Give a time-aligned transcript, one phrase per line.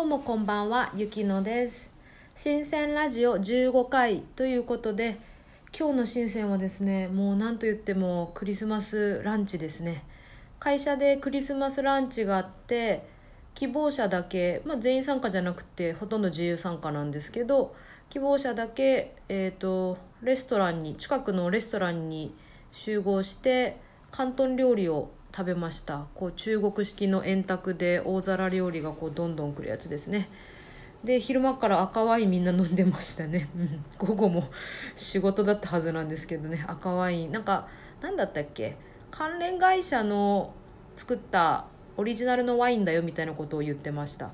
[0.00, 1.92] どうもこんばんは、ゆきのです。
[2.34, 5.20] 新鮮ラジオ15回ということで、
[5.78, 10.02] 今日の新鮮はですね、もう何と言ってもクリスマスランチですね。
[10.58, 13.06] 会社でクリスマスランチがあって、
[13.54, 17.76] 希望者だけ、まあ全員参加じゃなくて、ほとんど自由参加なんですけど、
[18.08, 22.34] 希望者だけ、えっ、と、レストランに、近くのレストランに
[22.72, 23.76] 集合して、
[24.10, 26.06] 広東料理を食べました。
[26.14, 30.28] こう中国式の円卓で大皿料理がこうどんどん来るやつですね。
[31.04, 34.44] で昼間から赤ワインみんな飲んでましたね、うん、午後も
[34.94, 36.64] 仕事だったはずなんですけどね。
[36.68, 37.32] 赤ワイン。
[37.32, 37.68] なんか
[38.02, 38.76] 何だったっけ？
[39.10, 40.52] 関連会社の
[40.96, 41.64] 作った
[41.96, 44.30] オリジナルのワインだよみたいなことを言ってました。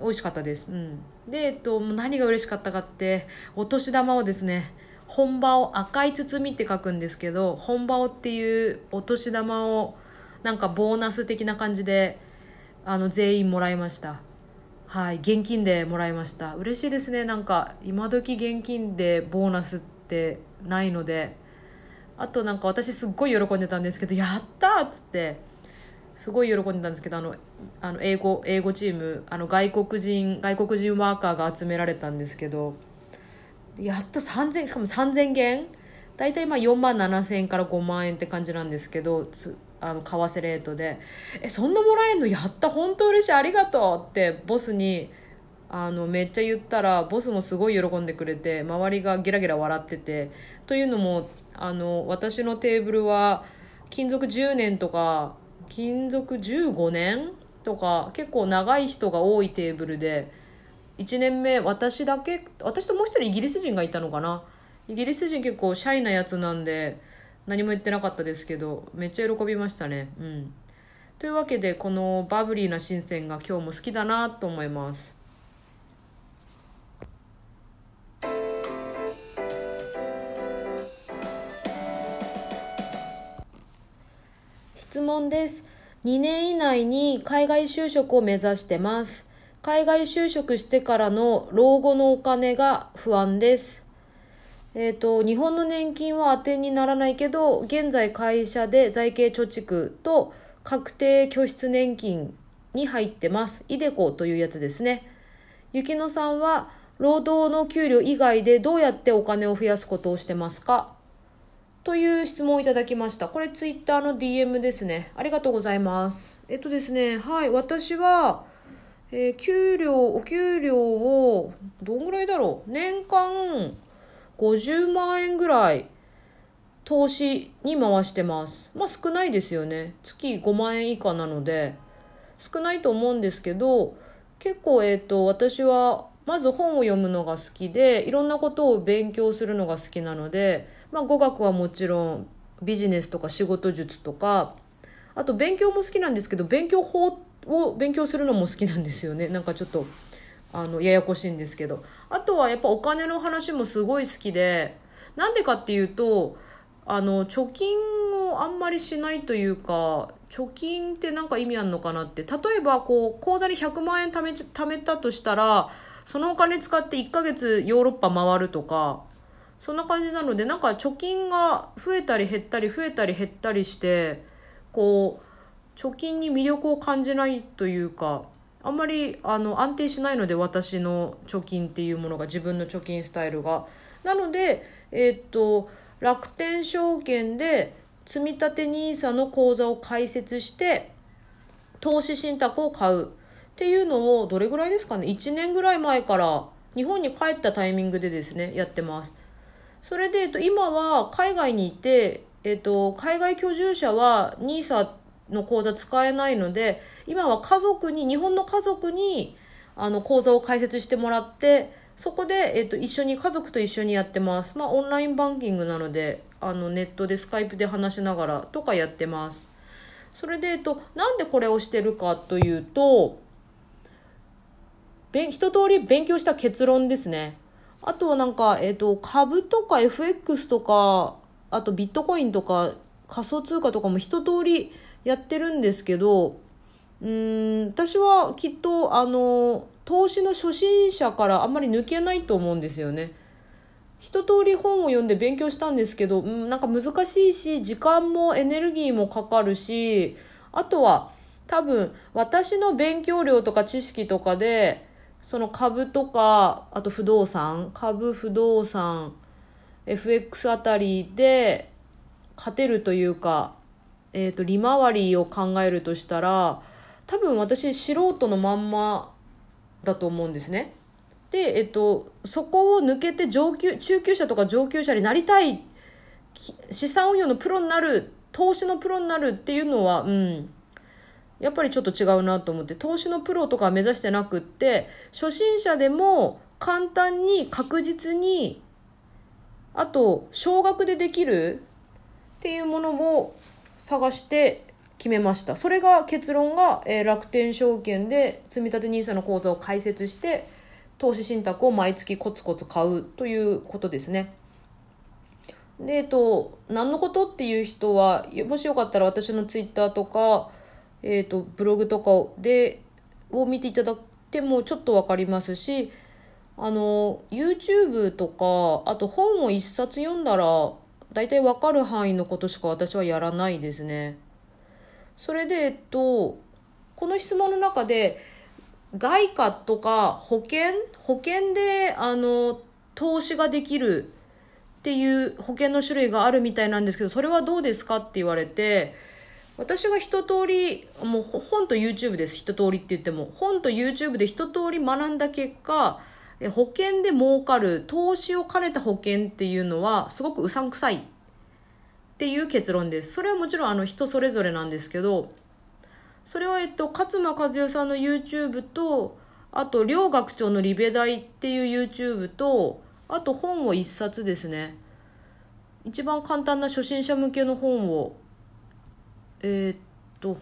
[0.00, 4.72] 美味しかったです、うん、で、えっと、何が嬉しかったかってお年玉をですね
[5.06, 9.96] 本場を赤い包みって書くんですけど本場をっていうお年玉を
[10.42, 12.18] なんかボーナス的な感じで
[12.84, 14.20] あの全員もらいました。
[14.86, 16.54] はい現金でもらいました。
[16.56, 17.24] 嬉しいですね。
[17.24, 21.38] なんか今時現金でボーナスってないので。
[22.20, 25.40] あとなんか私すっごい喜んでたんですけど「やった!」っつって。
[26.14, 27.34] すごい喜んでたんですけどあの
[27.80, 32.74] あの英語英語チームあの外国人外国人ワーカーが集められたんですけど。
[33.78, 35.66] やっと3000しかも3000元？
[36.18, 39.24] 大体まあ4万7000円から5万円って感じなんですけど
[39.80, 40.98] あの為替レートで
[41.42, 42.26] 「えそんなもらえんの？
[42.26, 42.68] やった。
[42.68, 43.32] 本当嬉しい。
[43.32, 45.10] ありがとう」ってボスに
[45.68, 50.30] あのめっちゃ言ったらボスもすごい喜んでくれて周りがゲラゲラ笑ってて
[50.66, 53.44] というのもあの私のテーブルは
[53.88, 55.34] 勤続10年とか
[55.68, 57.30] 勤続15年
[57.62, 60.32] とか結構長い人が多いテーブルで
[60.98, 64.42] 1年目私だけ私ともう一人イギリス人がいたのかな。
[64.88, 66.98] イギリス人結構シャイなやつなんで
[67.50, 70.10] 何も言ってなかったですけどめっちゃ喜びましたね。
[70.20, 70.54] うん。
[71.18, 75.18] というわけでこのバブリーな新鮮が今日も好きだなと思います。
[84.76, 85.64] 質問です。
[86.04, 89.26] 2年以内に海外就職を目指してます。
[89.60, 93.89] 海外就職してからの老後のお金が不安です。
[94.74, 100.32] えっ、と、日本の年金は当てにならないけど、現在会社で財形貯蓄と
[100.62, 102.34] 確定拠出年金
[102.74, 103.64] に入ってます。
[103.68, 105.10] イデコというやつですね。
[105.72, 110.92] ゆきのさんは、労働の給料以外でどうやってお金を増やすことをしてますか？
[111.82, 113.26] という質問をいただきました。
[113.26, 115.10] これツイッターの DM ですね。
[115.16, 116.38] ありがとうございます。
[116.48, 118.44] えっとですね、はい、私は、
[119.10, 121.52] えー給料、お給料を、
[121.82, 122.70] どんぐらいだろう？
[122.70, 123.74] 年間、
[124.40, 125.86] 50万円ぐらい
[126.84, 128.72] 投資に回してます。
[128.74, 129.94] まあ少ないですよね。
[130.02, 131.74] 月5万円以下なので
[132.38, 133.94] 少ないと思うんですけど
[134.38, 142.26] 結構えっ、と私はまず本を読むのが好きでいろんなことを勉強するのが好きなので、まあ、語学はもちろん
[142.62, 144.54] ビジネスとか仕事術とか
[145.14, 149.28] あと勉強も好きなんですけど勉強法を勉強するのも好きなんですよね。
[149.28, 149.84] なんかちょっと
[150.52, 151.84] あのややこしいんですけど。
[152.08, 154.76] あとはやっぱお金の話もすごい好きで
[155.16, 156.36] なんでかっていうと
[156.86, 157.78] あの貯金
[158.28, 162.22] をあんまりしないというか貯金って何か意味あるのかなって。
[162.22, 162.28] 例
[162.58, 165.70] えばこう口座に100万円貯め貯めたとしたら
[166.04, 169.04] そのお金使って1ヶ月ヨーロッパ回るとか
[169.60, 174.24] そんな感じなのでなんか貯金が増えたり減ったり増えたり減ったりして
[174.72, 178.22] こう貯金に魅力を感じないというか
[178.62, 183.66] あんまりあの安定しないので私の貯金っていうものが自分の貯金スタイルが。
[184.02, 185.68] なので、えーっと
[186.00, 187.74] 楽天証券で
[188.06, 190.90] 積立 NISA の口座を開設して
[191.80, 193.08] 投資信託を買うっ
[193.54, 199.14] ていうのをどれぐらいですかね？1年ぐらい前から日本に帰ったタイミングでですねやってます。
[199.82, 204.88] それで、えっと、今は海外にいて、えっと、海外居住者は NISA
[205.30, 209.36] の口座使えないので今は家族に日本の家族に
[209.76, 214.56] あの口座を開設してもらってそこで、えっと、一緒に家族と一緒にやってます。
[214.56, 219.50] まあオンラインバンキングなのであのネットでスカイプで話しながらとかやってます。
[220.14, 223.18] それで、えっと、なんでこれをしてるかというと
[225.12, 227.36] 一通り勉強した結論ですね。
[227.82, 231.16] あとはなんか、えっと、株とか FX とか
[231.50, 232.74] あとビットコインとか
[233.08, 234.72] 仮想通貨とかも一通り
[235.04, 236.38] やってるんですけど
[237.00, 243.12] うん私はきっとあの投資の初心者からあんまり抜けないと思うんですよね。
[243.98, 250.16] 一通り本を読んで勉強したんですけど、うん、なんか難しいし時間もエネルギーもかかるし
[250.52, 251.10] あとは
[251.46, 254.86] 多分私の勉強量とか知識とかで
[255.20, 259.12] その株とかあと不動産株不動産
[259.86, 261.70] FX あたりで
[262.36, 263.54] 勝てるというか、
[264.12, 266.60] え、ー、と利回りを考えるとしたら
[267.06, 269.12] 多分私素人のまんま
[269.82, 270.74] だと思うんですね。
[271.30, 275.62] で、えっと、そこを抜けて上級、中級者とか上級者になりたい、
[276.70, 280.50] 資産運用のプロになる、投資のプロになるっていうのは、うん、
[281.38, 288.60] やっぱりちょっと違うなと思って、投資のプロとか目指してなくって、初心者でも簡単に確実に、
[289.74, 291.62] あと、少額でできる
[292.38, 293.36] っていうものを
[293.80, 294.62] 探して
[294.98, 295.56] 決めました。
[295.56, 300.46] それが結論が、えー、楽天証券で積立 NISA の口座を開設して、
[300.98, 304.34] 投資信託を毎月コツコツ買うということですね。
[305.80, 310.50] で、えっと、何のことっていう人は、もしよかったら私のツイッターとか、
[311.02, 312.82] えっと、ブログとかで、
[313.32, 313.96] を見ていただい
[314.30, 315.90] てもちょっとわかりますし、
[316.58, 320.72] あの、YouTube とか、あと本を一冊読んだら、
[321.12, 324.16] 大体わかる範囲のことしか私はやらないですね。
[325.16, 326.38] それで、えっと、
[326.96, 328.18] この質問の中で、
[328.96, 330.60] 外貨とか保険
[330.98, 332.60] 保険で、あの、
[332.94, 334.12] 投資ができる
[334.80, 338.94] っていう保険の種類があるみたいなんですけど、それはどうですかって言われて、
[339.56, 342.36] 私が一通り、もう本と YouTube です。
[342.36, 343.30] 一通りって言っても。
[343.34, 346.00] 本と YouTube で一通り学んだ結果、
[346.48, 351.00] 保険で儲かる、投資を兼ねた保険っていうのは、すごくうさんくさいっ
[352.16, 353.12] ていう結論です。
[353.12, 355.32] それはもちろんあの人それぞれなんですけど、
[356.24, 359.18] それはえっと勝間和代さんの YouTube と
[359.52, 364.76] あと両学長のリベ大っていう YouTube とあと本を一冊ですね
[365.84, 368.14] 一番簡単な初心者向けの本を
[369.42, 369.76] えー、っ
[370.20, 370.36] と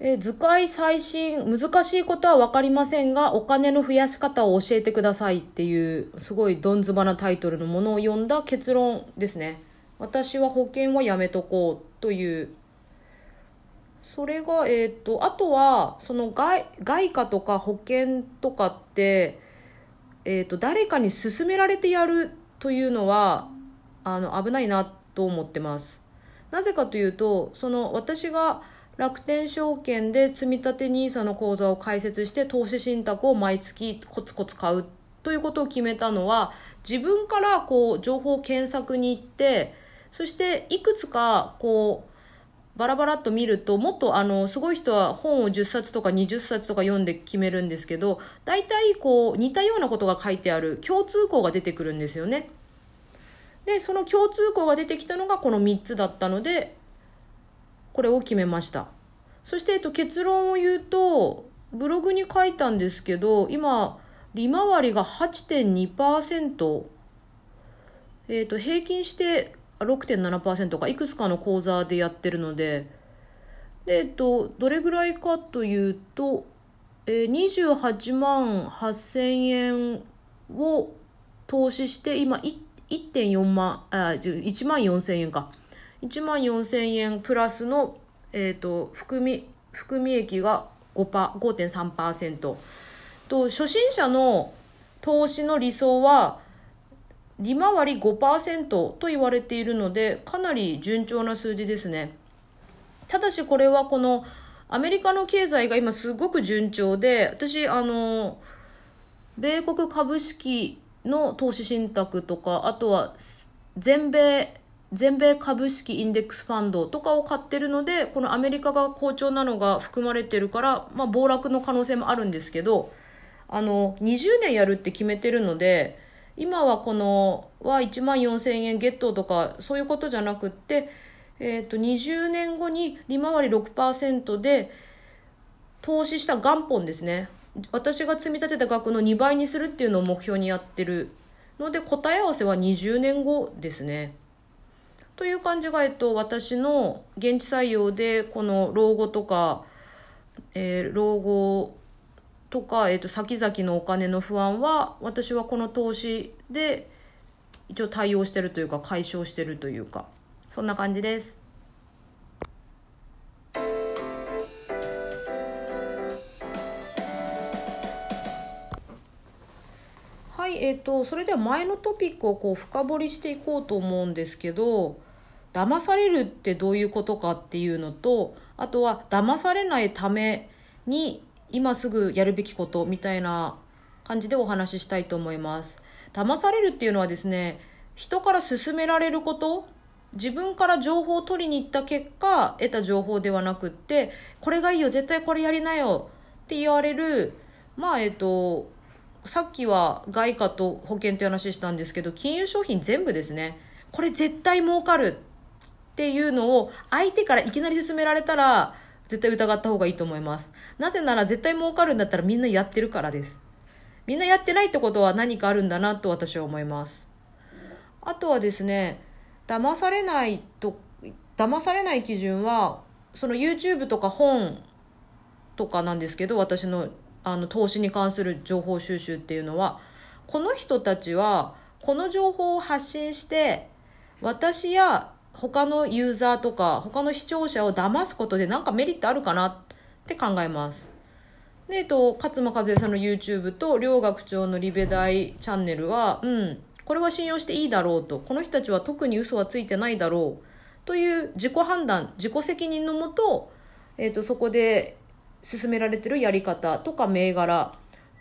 [0.00, 9.62] え図解最新難しいことは分かりませんがお金の増やし方を教えてくださいっていうすごいどんずばなタイトルのものを読んだ結論ですね
[9.98, 12.48] 私は保険はやめとこうという
[14.04, 19.40] それが、えっ、ー、と、あとは、その外、外貨とか保険とかって、
[20.24, 22.30] えっ、ー、と、誰かに勧められてやる
[22.60, 23.48] というのは、
[24.04, 26.04] あの、危ないなと思ってます。
[26.50, 28.62] なぜかというと、その、私が
[28.96, 34.84] 楽天証券で積立 NISA の口座を開設して投資信託を毎月コツコツ買う
[35.24, 36.52] ということを決めたのは、
[36.88, 39.74] 自分からこう、情報検索に行って、
[40.10, 52.50] そしていくつかこう、バラバラっと見ると、もっとあの、すごい人は本を10冊とか20冊とか読んで決めるんですけど、大体こう、似たようなことが書いてある共通項が出てくるんですよね。
[53.64, 56.76] で、その共通項が出てきたのがこの3つだったので、
[57.94, 58.88] これを決めました。
[59.44, 63.98] そして、えっと、結論を言うと、ブログに書いたんですけど、今、
[64.34, 66.84] 利回りが8.2%、
[68.28, 72.90] えっと、平均して6.7%かいくつかの口座でやってるので。
[73.86, 76.44] で、えっと、どれぐらいかというと、
[77.06, 80.02] えー、28万8000円
[80.56, 80.90] を
[81.46, 82.40] 投資して今
[82.88, 85.52] 1.4万あ1万4000円か。
[86.04, 87.96] 1万4000円プラスの、
[88.32, 92.54] えーと、含み含み益が5.3%
[93.28, 94.52] と初心者の
[95.00, 96.38] 投資の理想は
[97.40, 102.16] 利回り5%と言われているので、かなり順調な数字ですね。
[103.08, 104.24] ただしこれはこの
[104.68, 108.38] アメリカの経済が今すごく順調で、私、あの、
[109.36, 113.14] 米国株式の投資信託とか、あとは
[113.76, 114.60] 全米、
[114.92, 122.92] 全米株式インデックスファンドとかを買ってるので、このアメリカが好調なのが含まれてるから、まあ暴落の可能性もあるんですけど、
[123.48, 125.98] あの、20年やるって決めてるので、
[126.36, 130.90] 今はこのは1万4000円ゲットとかそういうことじゃなくって、
[131.38, 134.72] えー、と20年後に利回り6%で
[135.80, 137.28] 投資した元本ですね
[137.70, 141.10] 私が積み立てた額の2倍にするっていうのを目標にやってる
[141.60, 144.16] ので答え合わせは20年後ですね。
[145.16, 149.62] という感じが、えっと、私の現地採用でこの老後とか、
[150.54, 151.76] えー、老後
[152.50, 156.88] とか、えー、と先々のお金の不安は私はこの投資で
[157.68, 160.06] 一応対応してるというか解消してるというか
[160.50, 161.38] そんな感じです。
[170.36, 174.98] はい、えっ、ー、と、それでは前のトピックをこう深掘りしていこうと思うんですけど、
[175.54, 180.50] 騙されるってどういうことかっていうのと、あとは騙されないため
[180.86, 183.56] に今すぐやるべきことみたいな
[184.02, 185.82] 感じでお話ししたいと思います。
[186.12, 187.60] 騙されるっていうのはですね
[187.94, 189.66] 人から勧められること
[190.12, 196.08] 自分から情報を取りに行った結果得た情報ではなくってこれがいいよ絶対これやりなよ
[196.44, 197.34] って言われる
[197.76, 198.70] まあえっと
[199.24, 203.58] さっきは外貨と保険って話したんですけど金融商品全部ですね。
[203.90, 205.18] これ絶対儲かる。
[205.94, 208.74] っていうのを相手からいきなり勧められたら
[209.06, 210.52] 絶対疑った方がいいと思います。
[210.76, 213.40] なぜなら絶対儲かるんだったらみんなやってるからです。
[214.06, 217.08] みんなやってないってことは何かあるんだなと私は思います。
[218.02, 219.00] あとはですね
[219.46, 220.76] 騙されないと
[221.36, 222.82] 騙されない基準は
[223.14, 224.58] その YouTube とか本
[225.54, 226.88] とかなんですけど私の
[227.22, 229.80] あの投資に関する情報収集っていうのは
[230.26, 233.68] この人たちはこの情報を発信して
[234.20, 239.56] 私や他のユーザーとか他の視聴者を騙すことで何かメリットあるかなっ
[240.06, 240.88] て考えます。
[241.68, 250.44] で、えっと、勝間和恵さんの YouTube と両学長のリベ大チャンネルは、うん、これは信用していいだろうと、この人たちは特に嘘はついてないだろう
[250.84, 253.50] という自己判断、自己責任のもと、
[253.96, 254.96] えっと、そこで
[255.42, 257.72] 勧められてるやり方とか銘柄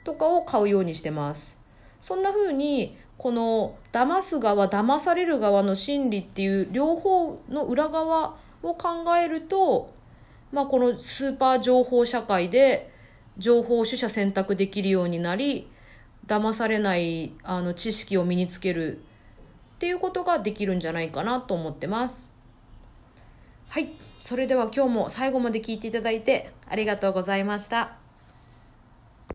[0.03, 1.59] とかを買うようにしてます。
[1.99, 9.93] そんな風にこの騙す側騙される側の心理っていう両方の裏側を考えると、
[10.51, 12.91] まあ、このスーパー情報社会で
[13.37, 15.67] 情報を取捨選択できるようになり
[16.27, 19.01] 騙されないあの知識を身につけるっ
[19.79, 22.29] ていうことができるんじゃないかなと思ってます。
[23.67, 23.93] はい。
[24.19, 28.02] それでは今日も最後まで聞いていただいてありがとうございました。